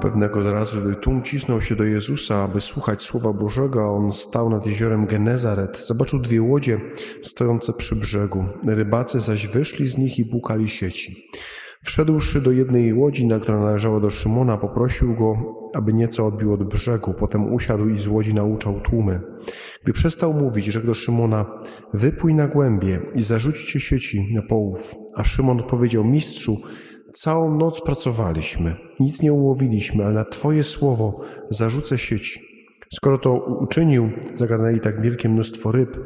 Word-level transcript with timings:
Pewnego 0.00 0.52
razu, 0.52 0.82
gdy 0.82 0.94
tłum 0.94 1.22
cisnął 1.22 1.60
się 1.60 1.76
do 1.76 1.84
Jezusa, 1.84 2.42
aby 2.42 2.60
słuchać 2.60 3.02
Słowa 3.02 3.32
Bożego, 3.32 3.84
a 3.84 3.88
on 3.88 4.12
stał 4.12 4.50
nad 4.50 4.66
jeziorem 4.66 5.06
Genezaret, 5.06 5.78
zobaczył 5.78 6.18
dwie 6.18 6.42
łodzie 6.42 6.80
stojące 7.22 7.72
przy 7.72 7.96
brzegu. 7.96 8.44
Rybacy 8.66 9.20
zaś 9.20 9.46
wyszli 9.46 9.88
z 9.88 9.98
nich 9.98 10.18
i 10.18 10.24
płukali 10.24 10.68
sieci. 10.68 11.28
Wszedłszy 11.84 12.40
do 12.40 12.52
jednej 12.52 12.94
łodzi, 12.94 13.26
na 13.26 13.38
która 13.38 13.60
należała 13.60 14.00
do 14.00 14.10
Szymona, 14.10 14.56
poprosił 14.56 15.14
go, 15.14 15.36
aby 15.74 15.92
nieco 15.92 16.26
odbił 16.26 16.52
od 16.52 16.64
brzegu. 16.64 17.14
Potem 17.18 17.52
usiadł 17.52 17.88
i 17.88 17.98
z 17.98 18.08
łodzi 18.08 18.34
nauczał 18.34 18.80
tłumy. 18.80 19.20
Gdy 19.84 19.92
przestał 19.92 20.34
mówić, 20.34 20.66
rzekł 20.66 20.86
do 20.86 20.94
Szymona, 20.94 21.46
wypój 21.94 22.34
na 22.34 22.46
głębie 22.46 23.00
i 23.14 23.22
zarzućcie 23.22 23.80
sieci 23.80 24.34
na 24.34 24.42
połów. 24.42 24.94
A 25.14 25.24
Szymon 25.24 25.60
odpowiedział, 25.60 26.04
mistrzu, 26.04 26.60
Całą 27.16 27.56
noc 27.56 27.80
pracowaliśmy, 27.80 28.76
nic 29.00 29.22
nie 29.22 29.32
ułowiliśmy, 29.32 30.04
ale 30.04 30.14
na 30.14 30.24
Twoje 30.24 30.64
słowo 30.64 31.20
zarzucę 31.50 31.98
sieci. 31.98 32.40
Skoro 32.94 33.18
to 33.18 33.34
uczynił, 33.60 34.10
zagadnęli 34.34 34.80
tak 34.80 35.02
wielkie 35.02 35.28
mnóstwo 35.28 35.72
ryb, 35.72 35.98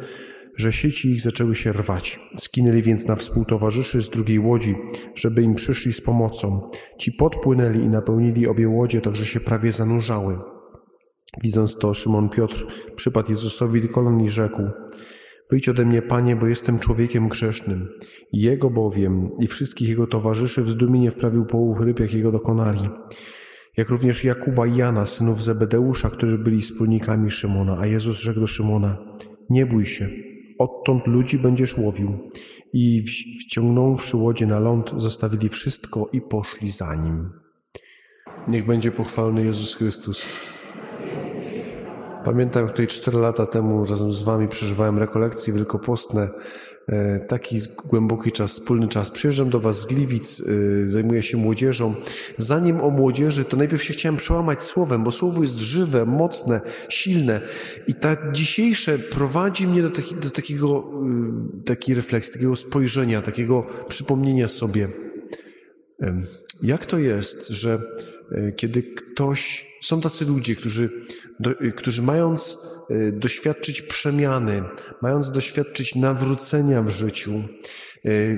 że 0.56 0.72
sieci 0.72 1.10
ich 1.10 1.20
zaczęły 1.20 1.54
się 1.54 1.72
rwać. 1.72 2.20
Skinęli 2.36 2.82
więc 2.82 3.06
na 3.06 3.16
współtowarzyszy 3.16 4.02
z 4.02 4.10
drugiej 4.10 4.38
łodzi, 4.38 4.74
żeby 5.14 5.42
im 5.42 5.54
przyszli 5.54 5.92
z 5.92 6.00
pomocą. 6.00 6.70
Ci 6.98 7.12
podpłynęli 7.12 7.78
i 7.78 7.88
napełnili 7.88 8.46
obie 8.46 8.68
łodzie, 8.68 9.00
tak 9.00 9.16
że 9.16 9.26
się 9.26 9.40
prawie 9.40 9.72
zanurzały. 9.72 10.38
Widząc 11.42 11.78
to, 11.78 11.94
Szymon 11.94 12.28
Piotr 12.28 12.66
przypadł 12.96 13.30
Jezusowi 13.30 13.82
do 13.82 13.88
kolan 13.88 14.20
i 14.20 14.28
rzekł: 14.28 14.62
Wyjdź 15.50 15.68
ode 15.68 15.84
mnie, 15.84 16.02
Panie, 16.02 16.36
bo 16.36 16.46
jestem 16.46 16.78
człowiekiem 16.78 17.28
grzesznym. 17.28 17.88
Jego 18.32 18.70
bowiem 18.70 19.30
i 19.38 19.46
wszystkich 19.46 19.88
jego 19.88 20.06
towarzyszy 20.06 20.62
w 20.62 20.68
zdumienie 20.68 21.10
wprawił 21.10 21.46
połów 21.46 21.80
ryb, 21.80 22.00
jakiego 22.00 22.32
dokonali. 22.32 22.88
Jak 23.76 23.88
również 23.88 24.24
Jakuba 24.24 24.66
i 24.66 24.76
Jana, 24.76 25.06
synów 25.06 25.42
Zebedeusza, 25.42 26.10
którzy 26.10 26.38
byli 26.38 26.60
wspólnikami 26.60 27.30
Szymona. 27.30 27.78
A 27.78 27.86
Jezus 27.86 28.20
rzekł 28.20 28.40
do 28.40 28.46
Szymona, 28.46 28.98
nie 29.50 29.66
bój 29.66 29.84
się, 29.84 30.08
odtąd 30.58 31.06
ludzi 31.06 31.38
będziesz 31.38 31.78
łowił. 31.78 32.18
I 32.72 33.04
wciągnąwszy 33.44 34.16
łodzie 34.16 34.46
na 34.46 34.58
ląd, 34.58 34.90
zostawili 34.96 35.48
wszystko 35.48 36.08
i 36.12 36.20
poszli 36.20 36.70
za 36.70 36.94
nim. 36.94 37.30
Niech 38.48 38.66
będzie 38.66 38.92
pochwalony 38.92 39.44
Jezus 39.44 39.74
Chrystus. 39.74 40.28
Pamiętam, 42.24 42.62
jak 42.62 42.72
tutaj 42.72 42.86
4 42.86 43.18
lata 43.18 43.46
temu 43.46 43.84
razem 43.84 44.12
z 44.12 44.22
Wami 44.22 44.48
przeżywałem 44.48 44.98
rekolekcje 44.98 45.54
wielkopostne. 45.54 46.28
E, 46.88 47.20
taki 47.20 47.60
głęboki 47.84 48.32
czas, 48.32 48.52
wspólny 48.52 48.88
czas. 48.88 49.10
Przyjeżdżam 49.10 49.50
do 49.50 49.60
Was 49.60 49.80
z 49.80 49.86
Gliwic, 49.86 50.40
e, 50.40 50.88
zajmuję 50.88 51.22
się 51.22 51.36
młodzieżą. 51.36 51.94
Zanim 52.36 52.80
o 52.80 52.90
młodzieży, 52.90 53.44
to 53.44 53.56
najpierw 53.56 53.82
się 53.82 53.94
chciałem 53.94 54.16
przełamać 54.16 54.62
słowem, 54.62 55.04
bo 55.04 55.12
słowo 55.12 55.42
jest 55.42 55.58
żywe, 55.58 56.06
mocne, 56.06 56.60
silne. 56.88 57.40
I 57.86 57.94
ta 57.94 58.32
dzisiejsze 58.32 58.98
prowadzi 58.98 59.66
mnie 59.66 59.82
do, 59.82 59.90
taki, 59.90 60.14
do 60.14 60.30
takiego, 60.30 60.90
y, 61.60 61.64
takiej 61.64 61.94
refleksji, 61.94 62.32
takiego 62.32 62.56
spojrzenia, 62.56 63.22
takiego 63.22 63.66
przypomnienia 63.88 64.48
sobie. 64.48 64.88
Jak 66.62 66.86
to 66.86 66.98
jest, 66.98 67.48
że 67.48 67.72
e, 67.72 68.19
kiedy 68.56 68.82
ktoś, 68.82 69.66
są 69.82 70.00
tacy 70.00 70.24
ludzie, 70.24 70.56
którzy, 70.56 70.90
do, 71.40 71.50
e, 71.50 71.70
którzy 71.70 72.02
mając 72.02 72.58
e, 72.90 73.12
doświadczyć 73.12 73.82
przemiany, 73.82 74.62
mając 75.02 75.30
doświadczyć 75.30 75.94
nawrócenia 75.94 76.82
w 76.82 76.88
życiu, 76.88 77.32
E, 77.32 77.89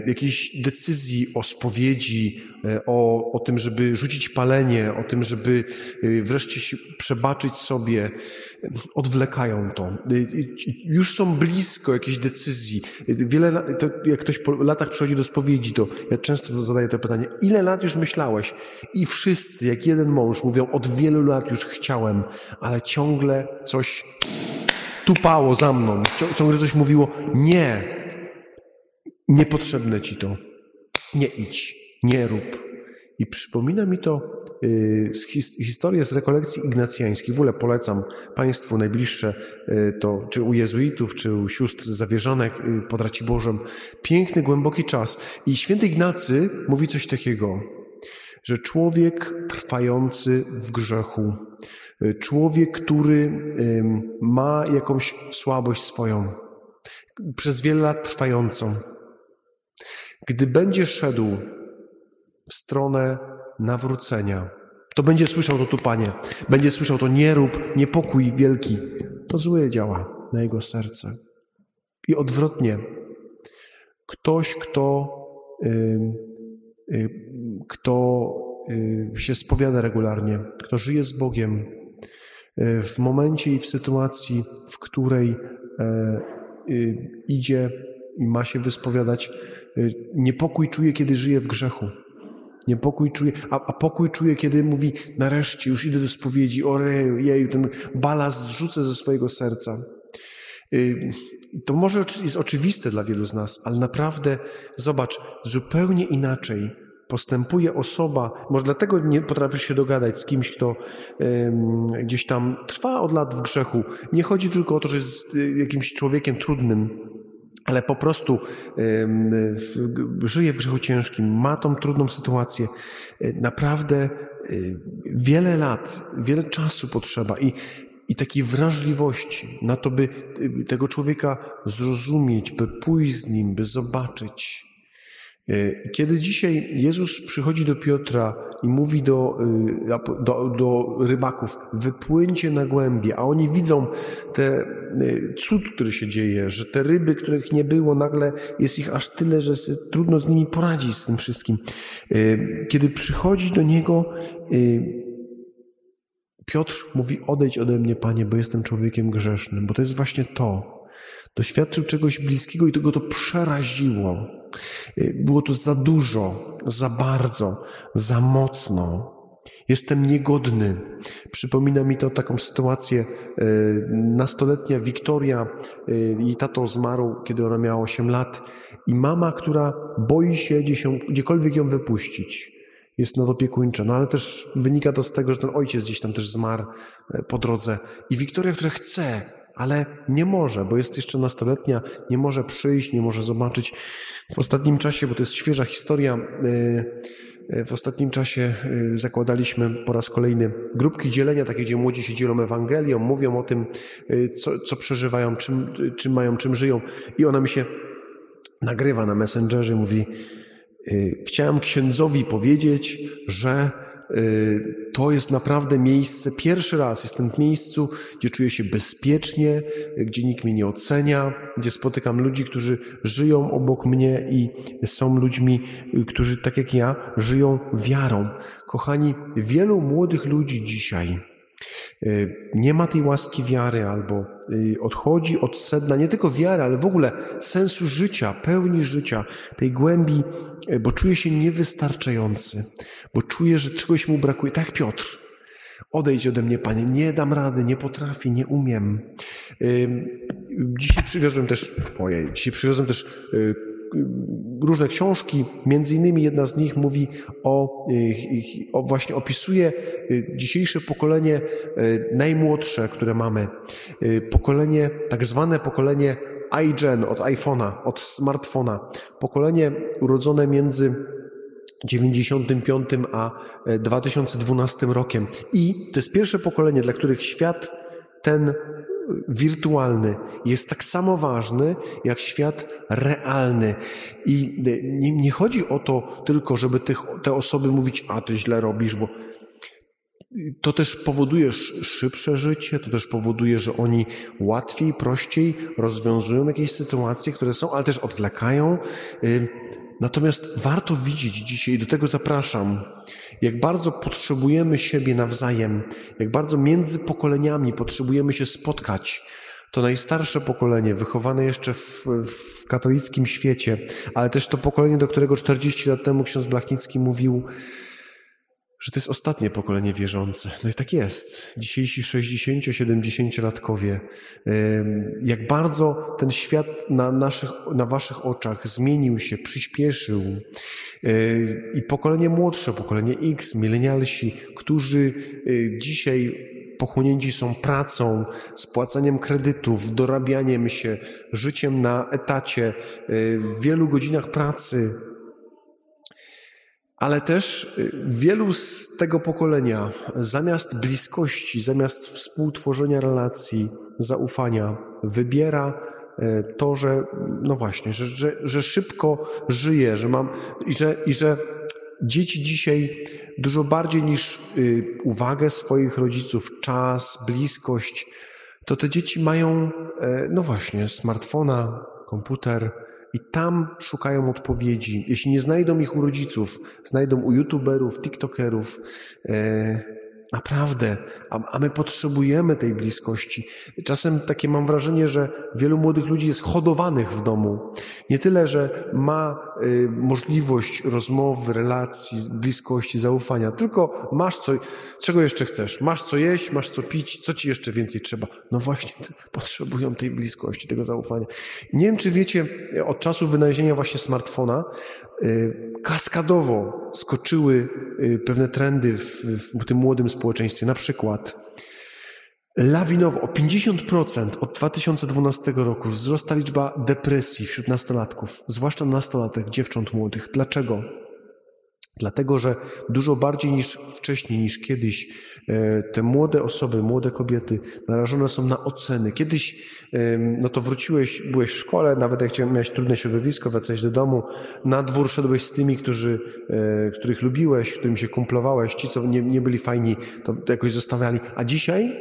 jakiejś 0.07 0.63
decyzji 0.63 1.27
o 1.35 1.43
spowiedzi, 1.43 2.43
e, 2.65 2.81
o, 2.87 3.33
o 3.33 3.41
tym, 3.41 3.59
żeby 3.59 3.97
rzucić 3.97 4.29
palenie, 4.29 4.95
o 4.95 5.05
tym, 5.05 5.23
żeby 5.23 5.65
e, 6.03 6.23
wreszcie 6.23 6.61
się 6.61 6.77
przebaczyć 6.99 7.57
sobie, 7.57 8.11
odwlekają 8.95 9.71
to. 9.71 9.97
Już 10.85 11.15
są 11.15 11.35
blisko 11.35 11.93
jakiejś 11.93 12.19
decyzji. 12.19 12.83
Wiele 13.09 13.75
to 13.79 13.91
jak 14.05 14.21
ktoś 14.21 14.39
po 14.39 14.53
latach 14.53 14.91
przychodzi 14.91 15.17
do 15.17 15.25
spowiedzi, 15.25 15.73
to 15.73 15.89
ja 16.11 16.19
często 16.19 16.63
zadaję 16.63 16.89
to 16.89 16.99
pytanie, 16.99 17.29
ile 17.43 17.63
lat 17.63 17.83
już 17.83 17.97
myślałeś? 17.97 18.55
I 18.95 19.07
wszyscy, 19.07 19.67
jak 19.67 19.87
jeden 19.87 20.09
mąż, 20.09 20.45
mówią, 20.45 20.71
od 20.71 20.97
wielu 20.97 21.25
lat 21.25 21.51
już 21.51 21.65
chciałem, 21.65 22.23
ale 22.61 22.83
ciągle 22.83 23.49
coś 23.65 24.05
tupało 25.05 25.55
za 25.55 25.73
mną, 25.73 26.03
ciągle 26.37 26.59
coś 26.59 26.75
mówiło, 26.75 27.09
nie, 27.35 28.02
Niepotrzebne 29.29 30.01
ci 30.01 30.17
to. 30.17 30.37
Nie 31.15 31.27
idź, 31.27 31.77
nie 32.03 32.29
rób. 32.29 32.73
I 33.19 33.27
przypomina 33.27 33.87
mi 33.87 33.99
to 33.99 34.41
y, 34.65 35.11
z 35.15 35.27
his, 35.27 35.57
historię 35.57 36.05
z 36.05 36.13
rekolekcji 36.13 36.67
ignacjańskich. 36.67 37.35
W 37.35 37.39
ogóle 37.39 37.53
polecam 37.53 38.03
Państwu 38.35 38.79
najbliższe 38.79 39.35
y, 39.69 39.93
to, 40.01 40.29
czy 40.31 40.43
u 40.43 40.55
jezuitów, 40.55 41.15
czy 41.15 41.35
u 41.35 41.49
sióstr 41.49 41.85
zawierzonek 41.85 42.61
y, 42.61 42.83
pod 42.89 43.01
Raciborzem. 43.01 43.59
Piękny, 44.03 44.43
głęboki 44.43 44.85
czas. 44.85 45.19
I 45.47 45.57
święty 45.57 45.87
Ignacy 45.87 46.51
mówi 46.69 46.89
coś 46.89 47.07
takiego, 47.07 47.61
że 48.43 48.59
człowiek 48.59 49.35
trwający 49.49 50.45
w 50.51 50.71
grzechu, 50.71 51.33
człowiek, 52.21 52.71
który 52.71 53.47
ma 54.21 54.65
jakąś 54.75 55.15
słabość 55.31 55.83
swoją, 55.83 56.33
przez 57.37 57.61
wiele 57.61 57.83
lat 57.83 58.09
trwającą, 58.09 58.75
gdy 60.27 60.47
będzie 60.47 60.87
szedł 60.87 61.27
w 62.51 62.55
stronę 62.55 63.19
nawrócenia, 63.59 64.51
to 64.95 65.03
będzie 65.03 65.27
słyszał 65.27 65.59
to 65.59 65.65
tupanie, 65.65 66.07
będzie 66.49 66.71
słyszał 66.71 66.99
to 66.99 67.09
nie 67.09 67.35
rób, 67.35 67.77
niepokój 67.77 68.33
wielki. 68.33 68.79
To 69.29 69.39
złe 69.39 69.71
działa 69.71 70.29
na 70.33 70.43
jego 70.43 70.61
serce. 70.61 71.17
I 72.09 72.17
odwrotnie, 72.17 72.79
ktoś, 74.07 74.55
kto, 74.55 75.09
kto 77.69 78.29
się 79.17 79.35
spowiada 79.35 79.81
regularnie, 79.81 80.39
kto 80.65 80.79
żyje 80.79 81.05
z 81.05 81.19
Bogiem, 81.19 81.67
y, 82.59 82.83
w 82.83 82.99
momencie 82.99 83.53
i 83.53 83.59
w 83.59 83.67
sytuacji, 83.67 84.45
w 84.71 84.79
której 84.79 85.37
e, 85.79 86.21
y, 86.71 87.25
idzie 87.29 87.71
i 88.19 88.25
ma 88.25 88.45
się 88.45 88.61
wyspowiadać, 88.61 89.31
y, 89.77 89.95
niepokój 90.15 90.69
czuje, 90.69 90.93
kiedy 90.93 91.17
żyje 91.17 91.41
w 91.41 91.47
grzechu. 91.47 91.87
Niepokój 92.69 93.13
czuje, 93.13 93.33
a, 93.51 93.67
a 93.67 93.73
pokój 93.73 94.11
czuje, 94.11 94.37
kiedy 94.37 94.65
mówi, 94.65 94.93
nareszcie 95.19 95.71
już 95.71 95.87
idę 95.87 95.99
do 95.99 96.09
spowiedzi, 96.09 96.65
ojej, 96.65 97.49
ten 97.49 97.69
balast 97.95 98.47
zrzucę 98.47 98.85
ze 98.85 98.95
swojego 98.95 99.29
serca. 99.29 99.79
Y, 100.75 101.11
to 101.67 101.75
może 101.75 102.05
jest 102.23 102.37
oczywiste 102.37 102.91
dla 102.91 103.05
wielu 103.05 103.25
z 103.25 103.35
nas, 103.35 103.61
ale 103.65 103.79
naprawdę, 103.79 104.39
zobacz, 104.77 105.21
zupełnie 105.45 106.05
inaczej 106.05 106.71
postępuje 107.13 107.75
osoba, 107.75 108.47
może 108.51 108.65
dlatego 108.65 108.99
nie 108.99 109.21
potrafisz 109.21 109.63
się 109.63 109.75
dogadać 109.75 110.19
z 110.19 110.25
kimś, 110.25 110.57
kto 110.57 110.77
gdzieś 112.05 112.27
tam 112.27 112.57
trwa 112.67 113.01
od 113.01 113.13
lat 113.13 113.35
w 113.35 113.43
grzechu. 113.43 113.83
Nie 114.13 114.23
chodzi 114.23 114.51
tylko 114.51 114.77
o 114.77 114.81
to, 114.81 114.89
że 114.89 114.97
jest 114.97 115.35
y, 115.35 115.59
jakimś 115.59 115.95
człowiekiem 115.95 116.37
trudnym, 116.37 116.99
ale 117.65 117.83
po 117.83 117.97
prostu 117.97 118.39
żyje 120.23 120.53
w 120.53 120.57
grzechu 120.57 120.79
ciężkim, 120.79 121.41
ma 121.41 121.57
tą 121.57 121.75
trudną 121.75 122.09
sytuację. 122.09 122.67
E, 123.21 123.33
naprawdę 123.33 123.97
e, 123.97 124.09
wiele 125.05 125.57
lat, 125.57 126.05
wiele 126.19 126.45
czasu 126.45 126.89
potrzeba 126.89 127.39
i, 127.39 127.53
i 128.09 128.17
takiej 128.17 128.43
wrażliwości 128.43 129.59
na 129.63 129.77
to, 129.77 129.91
by 129.91 130.09
e, 130.63 130.65
tego 130.65 130.89
człowieka 130.89 131.51
zrozumieć, 131.67 132.53
by 132.53 132.69
pójść 132.69 133.15
z 133.15 133.27
nim, 133.27 133.55
by 133.55 133.65
zobaczyć. 133.65 134.73
Kiedy 135.93 136.19
dzisiaj 136.19 136.75
Jezus 136.77 137.27
przychodzi 137.27 137.65
do 137.65 137.77
Piotra 137.77 138.52
i 138.63 138.69
mówi 138.69 139.03
do, 139.03 139.39
y, 140.19 140.25
do, 140.25 140.55
do 140.59 140.97
rybaków, 141.01 141.59
wypłyńcie 141.73 142.51
na 142.51 142.67
głębie, 142.67 143.17
a 143.17 143.23
oni 143.23 143.49
widzą 143.49 143.87
ten 144.35 144.53
y, 145.03 145.35
cud, 145.39 145.63
który 145.75 145.93
się 145.93 146.09
dzieje, 146.09 146.51
że 146.51 146.67
te 146.67 146.83
ryby, 146.83 147.15
których 147.15 147.53
nie 147.53 147.65
było, 147.65 147.95
nagle 147.95 148.33
jest 148.59 148.79
ich 148.79 148.95
aż 148.95 149.09
tyle, 149.09 149.41
że 149.41 149.55
trudno 149.93 150.21
z 150.21 150.29
nimi 150.29 150.47
poradzić 150.47 150.97
z 150.97 151.05
tym 151.05 151.17
wszystkim. 151.17 151.59
Y, 152.13 152.67
kiedy 152.71 152.91
przychodzi 152.91 153.55
do 153.55 153.63
niego, 153.63 154.05
Piotr 156.47 156.87
mówi: 156.95 157.21
Odejdź 157.27 157.59
ode 157.59 157.79
mnie, 157.79 157.97
panie, 157.97 158.25
bo 158.25 158.37
jestem 158.37 158.63
człowiekiem 158.63 159.11
grzesznym, 159.11 159.67
bo 159.67 159.75
to 159.75 159.83
jest 159.83 159.97
właśnie 159.97 160.25
to. 160.25 160.82
Doświadczył 161.37 161.85
czegoś 161.85 162.19
bliskiego 162.19 162.67
i 162.67 162.73
tego 162.73 162.93
to 162.93 163.01
przeraziło. 163.01 164.17
Y, 164.99 165.23
było 165.25 165.43
to 165.43 165.53
za 165.53 165.75
dużo, 165.75 166.59
za 166.67 166.89
bardzo, 166.89 167.63
za 167.95 168.21
mocno. 168.21 169.13
Jestem 169.69 170.07
niegodny. 170.07 170.81
Przypomina 171.31 171.85
mi 171.85 171.97
to 171.97 172.11
taką 172.11 172.39
sytuację. 172.39 173.05
Y, 173.41 173.89
nastoletnia 173.93 174.79
Wiktoria, 174.79 175.47
y, 175.89 176.17
jej 176.21 176.37
tato 176.37 176.67
zmarł, 176.67 177.23
kiedy 177.25 177.47
ona 177.47 177.59
miała 177.59 177.83
8 177.83 178.11
lat, 178.11 178.43
i 178.87 178.95
mama, 178.95 179.33
która 179.33 179.73
boi 180.09 180.37
się 180.37 180.63
gdziekolwiek 181.09 181.57
ją 181.57 181.69
wypuścić. 181.69 182.53
jest 182.99 183.17
nadopiekuńcze. 183.17 183.85
No 183.85 183.95
ale 183.95 184.07
też 184.07 184.49
wynika 184.57 184.93
to 184.93 185.03
z 185.03 185.13
tego, 185.13 185.35
że 185.35 185.41
ten 185.41 185.51
ojciec 185.55 185.85
gdzieś 185.85 186.01
tam 186.01 186.13
też 186.13 186.31
zmarł 186.31 186.65
po 187.29 187.39
drodze. 187.39 187.79
I 188.11 188.17
Wiktoria, 188.17 188.53
która 188.53 188.71
chce, 188.71 189.23
ale 189.55 189.87
nie 190.09 190.25
może, 190.25 190.65
bo 190.65 190.77
jest 190.77 190.97
jeszcze 190.97 191.19
nastoletnia, 191.19 191.83
nie 192.11 192.19
może 192.19 192.45
przyjść, 192.45 192.93
nie 192.93 193.03
może 193.03 193.23
zobaczyć. 193.23 193.75
W 194.35 194.39
ostatnim 194.39 194.79
czasie, 194.79 195.07
bo 195.07 195.15
to 195.15 195.23
jest 195.23 195.33
świeża 195.33 195.65
historia, 195.65 196.15
e, 196.15 196.85
e, 197.49 197.65
w 197.65 197.73
ostatnim 197.73 198.11
czasie 198.11 198.55
zakładaliśmy 198.95 199.85
po 199.87 199.93
raz 199.93 200.11
kolejny 200.11 200.53
grupki 200.75 201.11
dzielenia, 201.11 201.45
takie, 201.45 201.63
gdzie 201.63 201.77
młodzi 201.77 202.03
się 202.03 202.15
dzielą 202.15 202.41
Ewangelią, 202.41 202.99
mówią 202.99 203.39
o 203.39 203.43
tym, 203.43 203.67
co, 204.37 204.59
co 204.59 204.77
przeżywają, 204.77 205.37
czym, 205.37 205.73
czym 205.97 206.13
mają, 206.13 206.37
czym 206.37 206.55
żyją. 206.55 206.81
I 207.19 207.25
ona 207.25 207.41
mi 207.41 207.49
się 207.49 207.65
nagrywa 208.63 209.07
na 209.07 209.15
Messengerze, 209.15 209.75
mówi, 209.75 210.07
chciałem 211.27 211.61
księdzowi 211.61 212.25
powiedzieć, 212.25 212.99
że 213.29 213.71
to 214.93 215.11
jest 215.11 215.31
naprawdę 215.31 215.79
miejsce, 215.79 216.31
pierwszy 216.39 216.77
raz 216.77 217.05
jestem 217.05 217.31
w 217.31 217.39
miejscu, 217.39 217.91
gdzie 218.19 218.31
czuję 218.31 218.51
się 218.51 218.65
bezpiecznie, 218.65 219.63
gdzie 219.97 220.25
nikt 220.25 220.45
mnie 220.45 220.55
nie 220.55 220.67
ocenia, 220.67 221.35
gdzie 221.57 221.71
spotykam 221.71 222.21
ludzi, 222.21 222.45
którzy 222.45 222.79
żyją 223.05 223.51
obok 223.51 223.87
mnie 223.87 224.29
i 224.31 224.51
są 224.87 225.17
ludźmi, 225.17 225.61
y, 225.95 226.05
którzy 226.05 226.43
tak 226.43 226.57
jak 226.57 226.75
ja 226.75 226.97
żyją 227.17 227.59
wiarą. 227.75 228.29
Kochani, 228.67 229.15
wielu 229.37 229.81
młodych 229.81 230.25
ludzi 230.25 230.65
dzisiaj 230.65 231.32
nie 232.55 232.75
ma 232.75 232.87
tej 232.87 233.03
łaski 233.03 233.45
wiary 233.45 233.85
albo 233.85 234.25
odchodzi 234.81 235.41
od 235.41 235.59
sedna 235.59 235.97
nie 235.97 236.09
tylko 236.09 236.31
wiary, 236.31 236.63
ale 236.63 236.77
w 236.77 236.87
ogóle 236.87 237.13
sensu 237.41 237.87
życia, 237.87 238.35
pełni 238.43 238.85
życia, 238.85 239.25
tej 239.57 239.73
głębi 239.73 240.23
E, 240.67 240.81
bo 240.81 240.93
czuje 240.93 241.17
się 241.17 241.31
niewystarczający, 241.31 242.65
bo 243.15 243.23
czuje, 243.23 243.59
że 243.59 243.71
czegoś 243.71 244.09
mu 244.09 244.19
brakuje. 244.19 244.53
Tak 244.53 244.73
Piotr. 244.73 245.19
Odejdź 245.91 246.27
ode 246.27 246.43
mnie, 246.43 246.59
Panie, 246.59 246.85
nie 246.85 247.13
dam 247.13 247.33
rady, 247.33 247.65
nie 247.65 247.77
potrafię, 247.77 248.31
nie 248.31 248.47
umiem. 248.47 249.01
Dzisiaj 250.81 251.05
przywiozłem 251.05 251.47
też, 251.47 251.75
ojej, 251.99 252.33
dzisiaj 252.35 252.53
przywiozłem 252.53 252.87
też 252.87 253.29
różne 254.63 254.89
książki, 254.89 255.45
między 255.67 255.95
innymi 255.95 256.23
jedna 256.23 256.47
z 256.47 256.57
nich 256.57 256.77
mówi 256.77 257.09
o, 257.43 257.87
e, 257.89 257.93
o 258.73 258.83
właśnie 258.83 259.17
opisuje 259.17 259.73
dzisiejsze 260.37 260.81
pokolenie 260.81 261.41
najmłodsze, 262.15 262.89
które 262.89 263.15
mamy. 263.15 263.49
Pokolenie, 264.31 264.91
tak 265.09 265.27
zwane 265.27 265.59
pokolenie 265.59 266.17
iGen 266.61 267.05
od 267.05 267.19
iPhone'a, 267.19 267.73
od 267.85 268.01
smartfona. 268.01 268.81
Pokolenie 269.19 269.73
urodzone 270.01 270.47
między 270.47 270.95
95 271.85 272.89
a 273.13 273.31
2012 273.79 274.87
e, 274.87 274.93
rokiem. 274.93 275.27
I 275.53 275.75
to 275.93 275.99
jest 275.99 276.13
pierwsze 276.13 276.39
pokolenie, 276.39 276.81
dla 276.81 276.93
których 276.93 277.23
świat 277.23 277.71
ten 278.23 278.55
wirtualny 279.29 280.15
jest 280.45 280.69
tak 280.69 280.85
samo 280.85 281.17
ważny 281.17 281.77
jak 282.05 282.19
świat 282.19 282.69
realny. 282.91 283.75
I 284.27 284.63
nie, 284.83 285.13
nie 285.13 285.31
chodzi 285.31 285.69
o 285.69 285.79
to 285.79 286.23
tylko, 286.27 286.57
żeby 286.57 286.81
tych, 286.81 287.03
te 287.23 287.35
osoby 287.35 287.69
mówić, 287.69 288.05
a 288.09 288.21
ty 288.21 288.37
źle 288.37 288.61
robisz, 288.61 288.97
bo 288.97 289.09
to 290.61 290.73
też 290.73 290.97
powoduje 290.97 291.53
szybsze 291.83 292.37
życie, 292.37 292.79
to 292.79 292.91
też 292.91 293.07
powoduje, 293.07 293.59
że 293.59 293.77
oni 293.77 294.07
łatwiej, 294.41 294.95
prościej 294.95 295.55
rozwiązują 295.79 296.49
jakieś 296.49 296.71
sytuacje, 296.71 297.33
które 297.33 297.53
są, 297.53 297.73
ale 297.73 297.85
też 297.85 297.99
odwlekają. 297.99 298.79
Natomiast 300.03 300.59
warto 300.59 300.97
widzieć 300.97 301.35
dzisiaj, 301.35 301.79
do 301.79 301.87
tego 301.87 302.09
zapraszam, 302.09 302.81
jak 303.43 303.61
bardzo 303.61 303.93
potrzebujemy 303.93 304.79
siebie 304.79 305.15
nawzajem, 305.15 305.83
jak 306.19 306.31
bardzo 306.31 306.59
między 306.59 306.99
pokoleniami 306.99 307.73
potrzebujemy 307.73 308.33
się 308.33 308.47
spotkać. 308.47 309.23
To 309.71 309.83
najstarsze 309.83 310.41
pokolenie, 310.41 310.95
wychowane 310.95 311.45
jeszcze 311.45 311.75
w, 311.75 312.07
w 312.25 312.67
katolickim 312.67 313.27
świecie, 313.27 313.79
ale 314.15 314.31
też 314.31 314.47
to 314.47 314.59
pokolenie, 314.59 314.99
do 314.99 315.09
którego 315.09 315.37
40 315.37 315.89
lat 315.89 316.05
temu 316.05 316.25
ksiądz 316.25 316.47
Blachnicki 316.47 316.99
mówił, 316.99 317.45
że 318.83 318.93
to 318.93 318.99
jest 318.99 319.09
ostatnie 319.09 319.51
pokolenie 319.51 319.95
wierzące. 319.95 320.51
No 320.65 320.71
i 320.71 320.75
tak 320.75 320.93
jest. 320.93 321.55
Dzisiejsi 321.57 322.03
60-70-latkowie, 322.03 324.01
jak 325.23 325.47
bardzo 325.47 326.17
ten 326.19 326.31
świat 326.31 326.67
na, 326.91 327.13
naszych, 327.13 327.51
na 327.75 327.87
waszych 327.87 328.27
oczach 328.27 328.69
zmienił 328.69 329.19
się, 329.19 329.39
przyspieszył. 329.39 330.23
I 331.75 331.83
pokolenie 331.83 332.29
młodsze, 332.29 332.73
pokolenie 332.73 333.15
X, 333.33 333.55
milenialsi, 333.55 334.37
którzy 334.57 335.15
y, 335.47 335.79
dzisiaj 335.83 336.49
pochłonięci 336.79 337.33
są 337.33 337.55
pracą, 337.55 338.25
spłacaniem 338.55 339.19
kredytów, 339.19 339.95
dorabianiem 339.95 340.69
się, 340.69 340.99
życiem 341.33 341.83
na 341.83 342.11
etacie, 342.11 342.75
y, 343.11 343.39
w 343.39 343.61
wielu 343.61 343.89
godzinach 343.89 344.31
pracy, 344.31 344.91
ale 347.03 347.21
też 347.21 347.65
y, 347.79 348.03
wielu 348.07 348.53
z 348.53 348.97
tego 348.97 349.21
pokolenia, 349.21 349.91
zamiast 350.17 350.81
bliskości, 350.81 351.63
zamiast 351.63 352.09
współtworzenia 352.09 353.01
relacji, 353.01 353.69
zaufania, 353.99 354.77
wybiera 355.03 355.81
y, 356.19 356.55
to, 356.55 356.77
że 356.77 357.05
no 357.43 357.55
właśnie, 357.55 357.93
że, 357.93 358.07
że, 358.07 358.37
że 358.43 358.63
szybko 358.63 359.31
żyje, 359.49 359.97
że 359.97 360.09
mam 360.09 360.29
i 360.67 360.73
że, 360.73 360.97
i 361.07 361.13
że 361.13 361.37
dzieci 362.03 362.43
dzisiaj 362.43 363.05
dużo 363.39 363.65
bardziej 363.65 364.03
niż 364.03 364.41
y, 364.59 364.99
uwagę 365.05 365.51
swoich 365.51 365.99
rodziców, 365.99 366.51
czas, 366.61 367.25
bliskość, 367.27 368.07
to 368.65 368.77
te 368.77 368.89
dzieci 368.89 369.21
mają, 369.21 369.71
no 370.31 370.43
właśnie, 370.43 370.89
smartfona, 370.89 371.85
komputer, 372.07 372.71
i 373.15 373.19
tam 373.31 373.67
szukają 373.79 374.31
odpowiedzi. 374.31 375.05
Jeśli 375.09 375.31
nie 375.31 375.41
znajdą 375.41 375.79
ich 375.79 375.97
u 375.97 376.01
rodziców, 376.01 376.59
znajdą 376.85 377.21
u 377.23 377.33
youtuberów, 377.33 378.01
tiktokerów. 378.01 378.81
Naprawdę, 380.33 380.97
a, 381.31 381.53
a, 381.53 381.59
my 381.59 381.71
potrzebujemy 381.71 382.57
tej 382.57 382.75
bliskości. 382.75 383.47
Czasem 383.85 384.21
takie 384.21 384.49
mam 384.49 384.67
wrażenie, 384.67 385.09
że 385.09 385.29
wielu 385.55 385.79
młodych 385.79 386.07
ludzi 386.07 386.27
jest 386.27 386.43
hodowanych 386.43 387.13
w 387.13 387.23
domu. 387.23 387.75
Nie 388.11 388.19
tyle, 388.19 388.49
że 388.49 388.91
ma 388.93 389.39
y, 389.63 389.89
możliwość 389.91 390.85
rozmowy, 390.85 391.53
relacji, 391.53 392.19
bliskości, 392.31 392.99
zaufania, 392.99 393.51
tylko 393.51 394.09
masz 394.13 394.37
co, 394.37 394.53
czego 395.01 395.23
jeszcze 395.23 395.45
chcesz? 395.45 395.81
Masz 395.81 396.03
co 396.03 396.17
jeść, 396.17 396.53
masz 396.53 396.71
co 396.71 396.83
pić, 396.83 397.19
co 397.19 397.35
ci 397.35 397.49
jeszcze 397.49 397.73
więcej 397.73 398.01
trzeba? 398.01 398.27
No 398.51 398.59
właśnie, 398.61 398.93
potrzebują 399.33 399.95
tej 399.95 400.11
bliskości, 400.11 400.69
tego 400.69 400.85
zaufania. 400.85 401.27
Nie 401.73 401.87
wiem, 401.87 401.97
czy 401.97 402.11
wiecie, 402.11 402.47
od 402.87 403.01
czasu 403.01 403.27
wynalezienia 403.27 403.75
właśnie 403.75 404.01
smartfona, 404.01 404.65
y, 405.23 405.73
kaskadowo 405.83 406.91
skoczyły 406.95 407.69
y, 408.01 408.19
pewne 408.27 408.49
trendy 408.49 408.99
w, 408.99 409.25
w 409.61 409.65
tym 409.65 409.77
młodym 409.77 410.09
społeczeństwie. 410.09 410.22
Na 410.67 410.75
przykład 410.75 411.37
lawinowo 412.57 413.21
o 413.21 413.27
50% 413.27 414.29
od 414.41 414.55
2012 414.55 415.53
roku 415.57 415.89
wzrosła 415.89 416.37
liczba 416.37 416.75
depresji 416.87 417.47
wśród 417.47 417.69
nastolatków, 417.69 418.45
zwłaszcza 418.47 418.85
nastolatek, 418.85 419.51
dziewcząt 419.51 419.93
młodych. 419.93 420.29
Dlaczego? 420.35 421.02
Dlatego, 422.03 422.39
że 422.39 422.57
dużo 422.89 423.17
bardziej 423.17 423.53
niż 423.53 423.79
wcześniej, 423.97 424.39
niż 424.39 424.59
kiedyś, 424.59 425.09
e, 425.49 425.83
te 425.83 426.03
młode 426.03 426.43
osoby, 426.43 426.83
młode 426.83 427.11
kobiety 427.11 427.61
narażone 427.89 428.29
są 428.29 428.47
na 428.47 428.65
oceny. 428.65 429.13
Kiedyś, 429.13 429.73
no 430.43 430.49
to 430.49 430.61
wróciłeś, 430.61 431.23
byłeś 431.23 431.51
w 431.51 431.57
szkole, 431.57 431.97
nawet 431.97 432.23
jak 432.23 432.39
miałeś 432.39 432.71
trudne 432.71 432.97
środowisko, 432.97 433.51
wracałeś 433.51 433.83
do 433.83 433.91
domu, 433.91 434.23
na 434.65 434.83
dwór 434.83 435.11
szedłeś 435.11 435.43
z 435.43 435.53
tymi, 435.53 435.77
którzy, 435.77 436.19
e, 436.51 436.91
których 436.91 437.23
lubiłeś, 437.23 437.75
którym 437.75 437.97
się 437.97 438.09
kumplowałeś, 438.09 438.75
ci, 438.75 438.89
co 438.89 439.07
nie, 439.07 439.23
nie 439.23 439.41
byli 439.41 439.59
fajni, 439.59 439.97
to 440.25 440.37
jakoś 440.49 440.73
zostawiali. 440.73 441.21
A 441.37 441.45
dzisiaj, 441.45 441.97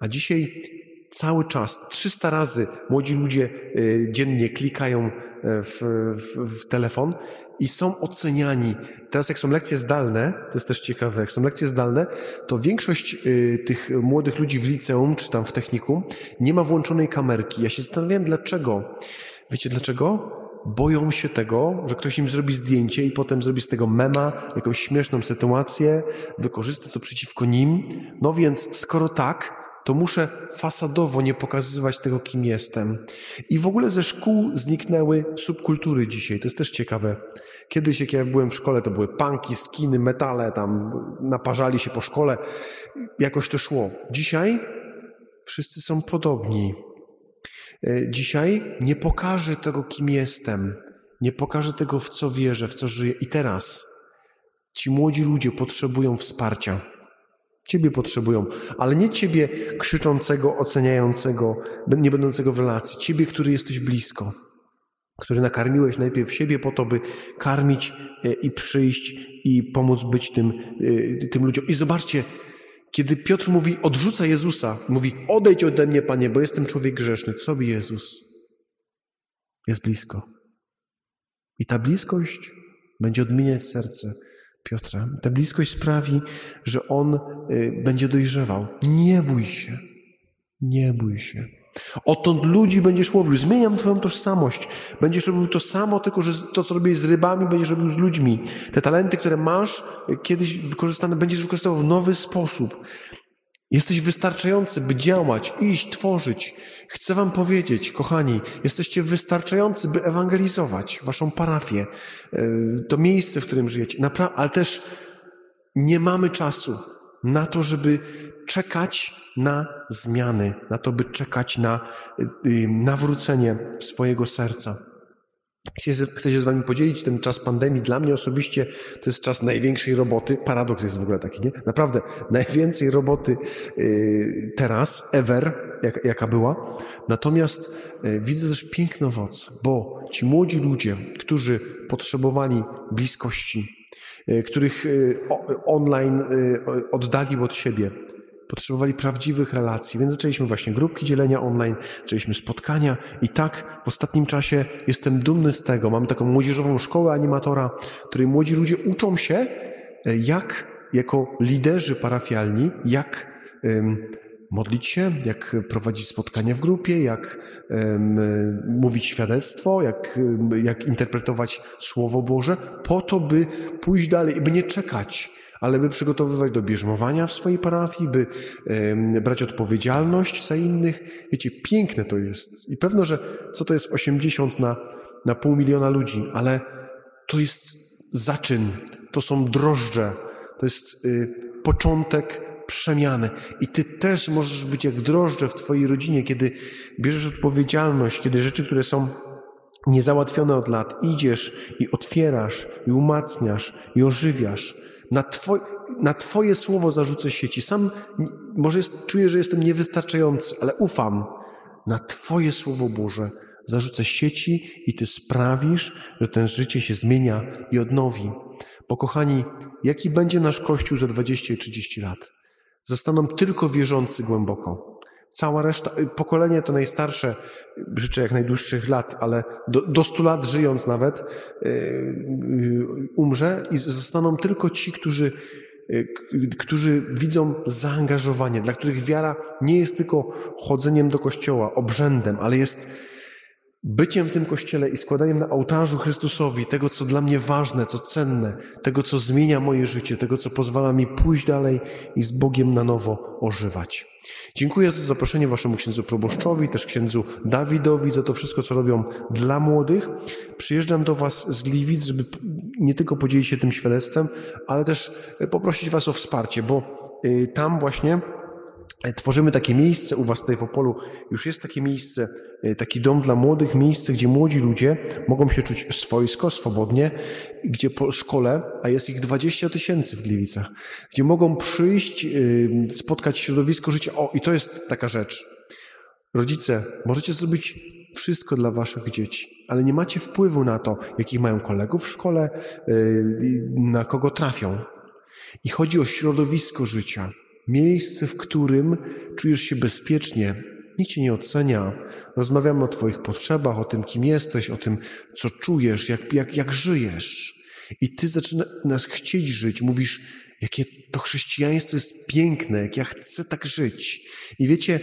a 0.00 0.08
dzisiaj 0.08 0.62
cały 1.08 1.44
czas, 1.44 1.88
300 1.88 2.30
razy 2.30 2.66
młodzi 2.90 3.14
ludzie 3.14 3.48
e, 3.48 4.12
dziennie 4.12 4.48
klikają 4.48 5.10
w, 5.42 5.78
w, 6.16 6.60
w, 6.60 6.68
telefon 6.68 7.14
i 7.58 7.68
są 7.68 8.00
oceniani. 8.00 8.74
Teraz 9.10 9.28
jak 9.28 9.38
są 9.38 9.50
lekcje 9.50 9.76
zdalne, 9.76 10.32
to 10.32 10.54
jest 10.54 10.68
też 10.68 10.80
ciekawe, 10.80 11.20
jak 11.20 11.32
są 11.32 11.42
lekcje 11.42 11.66
zdalne, 11.66 12.06
to 12.46 12.58
większość 12.58 13.16
y, 13.26 13.58
tych 13.66 13.90
młodych 14.02 14.38
ludzi 14.38 14.58
w 14.58 14.66
liceum 14.66 15.16
czy 15.16 15.30
tam 15.30 15.44
w 15.44 15.52
technikum 15.52 16.02
nie 16.40 16.54
ma 16.54 16.64
włączonej 16.64 17.08
kamerki. 17.08 17.62
Ja 17.62 17.68
się 17.68 17.82
zastanawiałem 17.82 18.24
dlaczego. 18.24 18.98
Wiecie 19.50 19.68
dlaczego? 19.68 20.32
Boją 20.66 21.10
się 21.10 21.28
tego, 21.28 21.84
że 21.86 21.94
ktoś 21.94 22.18
im 22.18 22.28
zrobi 22.28 22.54
zdjęcie 22.54 23.04
i 23.04 23.10
potem 23.10 23.42
zrobi 23.42 23.60
z 23.60 23.68
tego 23.68 23.86
mema, 23.86 24.32
jakąś 24.56 24.78
śmieszną 24.78 25.22
sytuację, 25.22 26.02
wykorzysta 26.38 26.90
to 26.90 27.00
przeciwko 27.00 27.44
nim. 27.44 27.88
No 28.22 28.32
więc 28.32 28.76
skoro 28.76 29.08
tak, 29.08 29.57
to 29.88 29.94
muszę 29.94 30.28
fasadowo 30.56 31.22
nie 31.22 31.34
pokazywać 31.34 31.98
tego, 31.98 32.20
kim 32.20 32.44
jestem. 32.44 33.06
I 33.50 33.58
w 33.58 33.66
ogóle 33.66 33.90
ze 33.90 34.02
szkół 34.02 34.50
zniknęły 34.56 35.24
subkultury 35.36 36.08
dzisiaj. 36.08 36.40
To 36.40 36.46
jest 36.46 36.58
też 36.58 36.70
ciekawe. 36.70 37.16
Kiedyś, 37.68 38.00
jak 38.00 38.12
ja 38.12 38.24
byłem 38.24 38.50
w 38.50 38.54
szkole, 38.54 38.82
to 38.82 38.90
były 38.90 39.08
punki, 39.08 39.54
skiny, 39.54 39.98
metale, 39.98 40.52
tam 40.52 40.90
naparzali 41.20 41.78
się 41.78 41.90
po 41.90 42.00
szkole. 42.00 42.36
Jakoś 43.18 43.48
to 43.48 43.58
szło. 43.58 43.90
Dzisiaj 44.12 44.60
wszyscy 45.44 45.80
są 45.80 46.02
podobni. 46.02 46.74
E, 47.86 48.10
dzisiaj 48.10 48.76
nie 48.80 48.96
pokażę 48.96 49.56
tego, 49.56 49.82
kim 49.82 50.08
jestem. 50.08 50.76
Nie 51.20 51.32
pokażę 51.32 51.72
tego, 51.72 52.00
w 52.00 52.08
co 52.08 52.30
wierzę, 52.30 52.68
w 52.68 52.74
co 52.74 52.88
żyję. 52.88 53.14
I 53.20 53.26
teraz 53.26 53.86
ci 54.72 54.90
młodzi 54.90 55.22
ludzie 55.24 55.52
potrzebują 55.52 56.16
wsparcia. 56.16 56.97
Ciebie 57.68 57.90
potrzebują, 57.90 58.46
ale 58.78 58.96
nie 58.96 59.10
ciebie 59.10 59.48
krzyczącego, 59.78 60.56
oceniającego, 60.56 61.62
nie 61.96 62.10
będącego 62.10 62.52
w 62.52 62.58
relacji. 62.58 62.98
Ciebie, 62.98 63.26
który 63.26 63.52
jesteś 63.52 63.80
blisko, 63.80 64.32
który 65.20 65.40
nakarmiłeś 65.40 65.98
najpierw 65.98 66.32
siebie 66.32 66.58
po 66.58 66.72
to, 66.72 66.84
by 66.84 67.00
karmić 67.38 67.92
e, 68.24 68.32
i 68.32 68.50
przyjść 68.50 69.14
i 69.44 69.62
pomóc 69.62 70.00
być 70.10 70.32
tym, 70.32 70.52
e, 71.22 71.26
tym 71.26 71.44
ludziom. 71.44 71.66
I 71.66 71.74
zobaczcie, 71.74 72.24
kiedy 72.90 73.16
Piotr 73.16 73.50
mówi, 73.50 73.76
odrzuca 73.82 74.26
Jezusa, 74.26 74.78
mówi, 74.88 75.14
odejdź 75.28 75.64
ode 75.64 75.86
mnie, 75.86 76.02
Panie, 76.02 76.30
bo 76.30 76.40
jestem 76.40 76.66
człowiek 76.66 76.94
grzeszny. 76.94 77.34
Co 77.34 77.56
by 77.56 77.64
Jezus? 77.64 78.24
Jest 79.66 79.82
blisko. 79.82 80.22
I 81.58 81.66
ta 81.66 81.78
bliskość 81.78 82.52
będzie 83.00 83.22
odmieniać 83.22 83.62
serce 83.62 84.14
Piotra. 84.70 85.08
Ta 85.22 85.30
bliskość 85.30 85.70
sprawi, 85.70 86.20
że 86.64 86.88
on 86.88 87.14
y, 87.50 87.82
będzie 87.84 88.08
dojrzewał. 88.08 88.66
Nie 88.82 89.22
bój 89.22 89.44
się. 89.44 89.78
Nie 90.60 90.92
bój 90.92 91.18
się. 91.18 91.44
Odtąd 92.04 92.44
ludzi 92.44 92.82
będziesz 92.82 93.14
łowił. 93.14 93.36
Zmieniam 93.36 93.76
Twoją 93.76 94.00
tożsamość. 94.00 94.68
Będziesz 95.00 95.26
robił 95.26 95.48
to 95.48 95.60
samo, 95.60 96.00
tylko 96.00 96.22
że 96.22 96.32
to, 96.54 96.64
co 96.64 96.74
robiłeś 96.74 96.98
z 96.98 97.04
rybami, 97.04 97.48
będziesz 97.48 97.70
robił 97.70 97.88
z 97.88 97.96
ludźmi. 97.96 98.44
Te 98.72 98.82
talenty, 98.82 99.16
które 99.16 99.36
masz, 99.36 99.82
y, 100.08 100.16
kiedyś 100.22 100.58
wykorzystane, 100.58 101.16
będziesz 101.16 101.40
wykorzystywał 101.42 101.78
w 101.78 101.84
nowy 101.84 102.14
sposób. 102.14 102.84
Jesteś 103.70 104.00
wystarczający, 104.00 104.80
by 104.80 104.94
działać, 104.94 105.52
iść, 105.60 105.90
tworzyć. 105.90 106.54
Chcę 106.88 107.14
Wam 107.14 107.30
powiedzieć, 107.32 107.92
kochani, 107.92 108.40
jesteście 108.64 109.02
wystarczający, 109.02 109.88
by 109.88 110.04
ewangelizować 110.04 111.00
Waszą 111.02 111.30
parafię, 111.30 111.86
e, 112.32 112.48
to 112.88 112.96
miejsce, 112.98 113.40
w 113.40 113.46
którym 113.46 113.68
żyjecie. 113.68 113.98
Napra 114.00 114.32
ale 114.36 114.48
też 114.48 114.82
nie 115.76 116.00
mamy 116.00 116.30
czasu 116.30 116.78
na 117.24 117.46
to, 117.46 117.62
żeby 117.62 117.98
czekać 118.46 119.14
na 119.36 119.66
zmiany, 119.90 120.54
na 120.70 120.78
to, 120.78 120.92
by 120.92 121.04
czekać 121.04 121.58
na 121.58 121.80
e, 122.18 122.24
nawrócenie 122.68 123.58
swojego 123.80 124.26
serca. 124.26 124.76
Chcę 126.16 126.30
się 126.30 126.40
z 126.40 126.44
Wami 126.44 126.62
podzielić 126.62 127.02
ten 127.02 127.18
czas 127.18 127.40
pandemii. 127.40 127.82
Dla 127.82 128.00
mnie 128.00 128.14
osobiście 128.14 128.66
to 129.00 129.10
jest 129.10 129.22
czas 129.22 129.42
największej 129.42 129.94
roboty. 129.94 130.36
Paradoks 130.44 130.82
jest 130.82 130.98
w 130.98 131.02
ogóle 131.02 131.18
taki, 131.18 131.40
nie? 131.44 131.52
Naprawdę, 131.66 132.00
najwięcej 132.30 132.90
roboty 132.90 133.36
y, 133.78 134.52
teraz, 134.56 135.08
ever, 135.12 135.52
jaka 136.04 136.26
była. 136.26 136.76
Natomiast 137.08 137.92
y, 138.04 138.20
widzę 138.20 138.48
też 138.48 138.70
piękny 138.70 139.06
owoc, 139.06 139.60
bo 139.64 140.00
ci 140.12 140.26
młodzi 140.26 140.58
ludzie, 140.58 140.96
którzy 141.18 141.60
potrzebowali 141.88 142.62
bliskości, 142.92 143.86
y, 144.28 144.42
których 144.42 144.84
online 145.66 146.24
oddali 146.92 147.36
od 147.36 147.54
siebie, 147.54 147.90
potrzebowali 148.48 148.94
prawdziwych 148.94 149.52
relacji, 149.52 150.00
więc 150.00 150.12
zaczęliśmy 150.12 150.46
właśnie 150.46 150.72
grupki 150.72 151.06
dzielenia 151.06 151.40
online, 151.40 151.76
zaczęliśmy 152.00 152.34
spotkania 152.34 152.96
i 153.22 153.28
tak 153.28 153.80
w 153.84 153.88
ostatnim 153.88 154.26
czasie 154.26 154.64
jestem 154.86 155.18
dumny 155.18 155.52
z 155.52 155.62
tego. 155.62 155.90
Mamy 155.90 156.06
taką 156.06 156.24
młodzieżową 156.24 156.78
szkołę 156.78 157.12
animatora, 157.12 157.70
w 157.82 158.08
której 158.08 158.26
młodzi 158.26 158.54
ludzie 158.54 158.76
uczą 158.76 159.16
się, 159.16 159.46
e, 160.06 160.16
jak 160.16 160.78
jako 160.92 161.36
liderzy 161.40 161.96
parafialni, 161.96 162.70
jak 162.84 163.26
um, 163.62 164.08
modlić 164.50 164.86
się, 164.86 165.12
jak 165.24 165.56
prowadzić 165.68 166.08
spotkania 166.08 166.54
w 166.54 166.60
grupie, 166.60 167.02
jak 167.02 167.38
um, 167.70 168.18
mówić 168.80 169.06
świadectwo, 169.06 169.82
jak, 169.82 170.18
jak 170.62 170.86
interpretować 170.86 171.62
Słowo 171.80 172.22
Boże, 172.22 172.56
po 172.84 173.02
to, 173.02 173.20
by 173.20 173.46
pójść 173.80 174.08
dalej 174.08 174.36
i 174.36 174.40
by 174.40 174.50
nie 174.50 174.62
czekać 174.62 175.38
ale 175.60 175.78
by 175.78 175.88
przygotowywać 175.88 176.52
do 176.52 176.62
bierzmowania 176.62 177.26
w 177.26 177.32
swojej 177.32 177.58
parafii, 177.58 178.10
by 178.10 178.26
e, 178.66 179.20
brać 179.20 179.42
odpowiedzialność 179.42 180.46
za 180.46 180.56
innych. 180.56 181.26
Wiecie, 181.32 181.50
piękne 181.50 182.04
to 182.04 182.18
jest. 182.18 182.70
I 182.70 182.76
pewno, 182.76 183.04
że 183.04 183.18
co 183.52 183.64
to 183.64 183.74
jest 183.74 183.92
80 183.92 184.58
na, 184.58 184.76
na 185.26 185.34
pół 185.34 185.56
miliona 185.56 185.88
ludzi, 185.88 186.30
ale 186.34 186.60
to 187.26 187.40
jest 187.40 187.88
zaczyn, 188.10 188.68
to 189.12 189.20
są 189.20 189.44
drożdże, 189.44 190.12
to 190.58 190.66
jest 190.66 191.04
y, 191.04 191.34
początek 191.62 192.48
przemiany. 192.66 193.30
I 193.60 193.68
ty 193.68 193.84
też 193.84 194.28
możesz 194.28 194.64
być 194.64 194.84
jak 194.84 194.94
drożdże 194.94 195.48
w 195.48 195.54
twojej 195.54 195.86
rodzinie, 195.86 196.22
kiedy 196.22 196.50
bierzesz 197.00 197.26
odpowiedzialność, 197.26 198.20
kiedy 198.20 198.42
rzeczy, 198.42 198.64
które 198.64 198.84
są 198.84 199.08
niezałatwione 199.86 200.56
od 200.56 200.68
lat, 200.68 200.94
idziesz 201.02 201.74
i 201.78 201.90
otwierasz, 201.90 202.66
i 202.86 202.90
umacniasz, 202.90 203.74
i 203.94 204.02
ożywiasz. 204.02 204.74
Na, 205.10 205.22
twoj, 205.22 205.60
na 206.00 206.14
Twoje 206.14 206.54
słowo 206.54 206.90
zarzucę 206.90 207.30
sieci. 207.30 207.62
Sam 207.62 207.90
może 208.56 208.78
jest, 208.78 209.06
czuję, 209.06 209.28
że 209.28 209.38
jestem 209.38 209.62
niewystarczający, 209.62 210.56
ale 210.62 210.74
ufam. 210.74 211.24
Na 211.86 211.98
Twoje 211.98 212.52
słowo 212.52 212.88
Boże 212.88 213.30
zarzucę 213.68 214.04
sieci 214.04 214.82
i 214.86 214.94
Ty 214.94 215.06
sprawisz, 215.06 216.16
że 216.20 216.28
ten 216.28 216.48
życie 216.48 216.80
się 216.80 216.94
zmienia 216.94 217.42
i 217.70 217.78
odnowi. 217.78 218.30
Bo 218.88 218.96
kochani, 218.96 219.44
jaki 219.84 220.10
będzie 220.10 220.40
nasz 220.40 220.60
Kościół 220.60 220.98
za 220.98 221.06
20 221.06 221.54
i 221.54 221.56
30 221.56 222.00
lat? 222.00 222.32
Zostaną 222.84 223.26
tylko 223.26 223.68
wierzący 223.68 224.22
głęboko. 224.22 224.97
Cała 225.32 225.62
reszta, 225.62 225.90
y, 225.98 226.06
pokolenie 226.06 226.62
to 226.62 226.72
najstarsze, 226.72 227.34
życzę 227.96 228.22
jak 228.22 228.32
najdłuższych 228.32 228.88
lat, 228.88 229.16
ale 229.20 229.44
do, 229.68 229.82
do 229.82 230.04
100 230.04 230.22
lat 230.22 230.46
żyjąc 230.46 230.86
nawet, 230.86 231.22
yy, 231.62 233.08
umrze 233.16 233.66
i 233.70 233.76
zostaną 233.76 234.36
tylko 234.36 234.70
ci, 234.70 234.92
którzy, 234.92 235.32
którzy 236.58 237.02
widzą 237.12 237.54
zaangażowanie, 237.66 238.60
dla 238.60 238.72
których 238.72 239.04
wiara 239.04 239.36
nie 239.60 239.78
jest 239.78 239.96
tylko 239.96 240.32
chodzeniem 240.58 241.08
do 241.08 241.18
kościoła, 241.18 241.74
obrzędem, 241.74 242.36
ale 242.40 242.56
jest 242.56 243.08
byciem 243.88 244.26
w 244.26 244.30
tym 244.30 244.44
kościele 244.44 244.88
i 244.88 244.96
składaniem 244.96 245.38
na 245.38 245.48
ołtarzu 245.48 245.98
Chrystusowi 245.98 246.66
tego, 246.66 246.88
co 246.88 247.04
dla 247.04 247.20
mnie 247.20 247.38
ważne, 247.38 247.86
co 247.86 247.98
cenne, 247.98 248.56
tego, 248.82 249.02
co 249.02 249.18
zmienia 249.18 249.60
moje 249.60 249.86
życie, 249.86 250.16
tego, 250.16 250.36
co 250.36 250.50
pozwala 250.50 250.92
mi 250.92 251.06
pójść 251.06 251.46
dalej 251.46 251.80
i 252.16 252.22
z 252.22 252.30
Bogiem 252.30 252.74
na 252.74 252.84
nowo 252.84 253.38
ożywać. 253.40 254.06
Dziękuję 254.54 254.90
za 254.90 255.02
zaproszenie 255.02 255.48
Waszemu 255.48 255.76
księdzu 255.76 256.02
proboszczowi, 256.02 256.68
też 256.68 256.86
księdzu 256.86 257.24
Dawidowi 257.44 258.10
za 258.10 258.22
to 258.22 258.34
wszystko, 258.34 258.62
co 258.62 258.74
robią 258.74 259.04
dla 259.30 259.60
młodych. 259.60 260.08
Przyjeżdżam 260.56 261.04
do 261.04 261.14
Was 261.14 261.56
z 261.56 261.62
Gliwic, 261.62 262.04
żeby 262.04 262.24
nie 262.80 262.94
tylko 262.94 263.16
podzielić 263.16 263.46
się 263.46 263.56
tym 263.56 263.72
świadectwem, 263.72 264.28
ale 264.66 264.84
też 264.84 265.12
poprosić 265.50 265.90
Was 265.90 266.08
o 266.08 266.12
wsparcie, 266.12 266.62
bo 266.62 266.82
y, 267.24 267.52
tam 267.54 267.80
właśnie 267.80 268.20
E, 268.20 268.37
tworzymy 269.16 269.52
takie 269.52 269.74
miejsce, 269.74 270.16
u 270.16 270.24
Was 270.24 270.40
tutaj 270.40 270.56
w 270.56 270.62
Opolu 270.62 270.96
już 271.30 271.46
jest 271.46 271.62
takie 271.62 271.82
miejsce, 271.82 272.28
e, 272.62 272.74
taki 272.74 273.00
dom 273.00 273.22
dla 273.22 273.34
młodych, 273.34 273.74
miejsce, 273.74 274.12
gdzie 274.12 274.28
młodzi 274.28 274.58
ludzie 274.58 274.96
mogą 275.28 275.48
się 275.48 275.62
czuć 275.62 275.86
swojsko, 275.96 276.50
swobodnie, 276.50 277.10
gdzie 277.64 277.90
po 277.90 278.12
szkole, 278.12 278.62
a 278.82 278.88
jest 278.88 279.10
ich 279.10 279.20
20 279.20 279.68
tysięcy 279.68 280.16
w 280.16 280.22
Gliwicach, 280.22 280.70
gdzie 281.12 281.24
mogą 281.24 281.56
przyjść, 281.56 282.24
e, 282.24 282.28
spotkać 282.90 283.38
środowisko 283.38 283.92
życia. 283.92 284.12
O, 284.16 284.30
i 284.34 284.40
to 284.40 284.52
jest 284.52 284.88
taka 284.88 285.08
rzecz. 285.08 285.46
Rodzice, 286.34 286.84
możecie 287.06 287.32
zrobić 287.32 287.78
wszystko 288.16 288.56
dla 288.56 288.70
Waszych 288.70 289.10
dzieci, 289.10 289.64
ale 289.68 289.84
nie 289.84 289.92
macie 289.92 290.20
wpływu 290.20 290.64
na 290.64 290.78
to, 290.78 290.98
jakich 291.18 291.40
mają 291.40 291.60
kolegów 291.60 292.04
w 292.04 292.08
szkole, 292.08 292.50
na 293.74 294.04
kogo 294.04 294.30
trafią. 294.30 294.78
I 295.64 295.68
chodzi 295.68 296.00
o 296.00 296.04
środowisko 296.04 296.86
życia. 296.86 297.32
Miejsce, 297.68 298.26
w 298.26 298.36
którym 298.36 298.96
czujesz 299.36 299.60
się 299.60 299.76
bezpiecznie, 299.76 300.54
nikt 300.98 301.10
cię 301.10 301.22
nie 301.22 301.34
ocenia. 301.34 301.92
Rozmawiamy 302.36 302.84
o 302.84 302.88
Twoich 302.88 303.22
potrzebach, 303.22 303.78
o 303.78 303.84
tym, 303.84 304.04
kim 304.04 304.24
jesteś, 304.24 304.70
o 304.70 304.76
tym, 304.76 304.98
co 305.36 305.50
czujesz, 305.50 306.08
jak, 306.08 306.32
jak, 306.32 306.56
jak 306.56 306.72
żyjesz. 306.72 307.54
I 308.00 308.14
Ty 308.14 308.28
zaczynasz 308.28 309.08
chcieć 309.08 309.46
żyć. 309.46 309.82
Mówisz, 309.82 310.20
jakie 310.60 310.84
to 311.10 311.20
chrześcijaństwo 311.20 311.96
jest 311.96 312.26
piękne, 312.26 312.82
jak 312.82 312.96
ja 312.96 313.04
chcę 313.04 313.44
tak 313.44 313.66
żyć. 313.66 314.22
I 314.58 314.68
wiecie, 314.68 315.00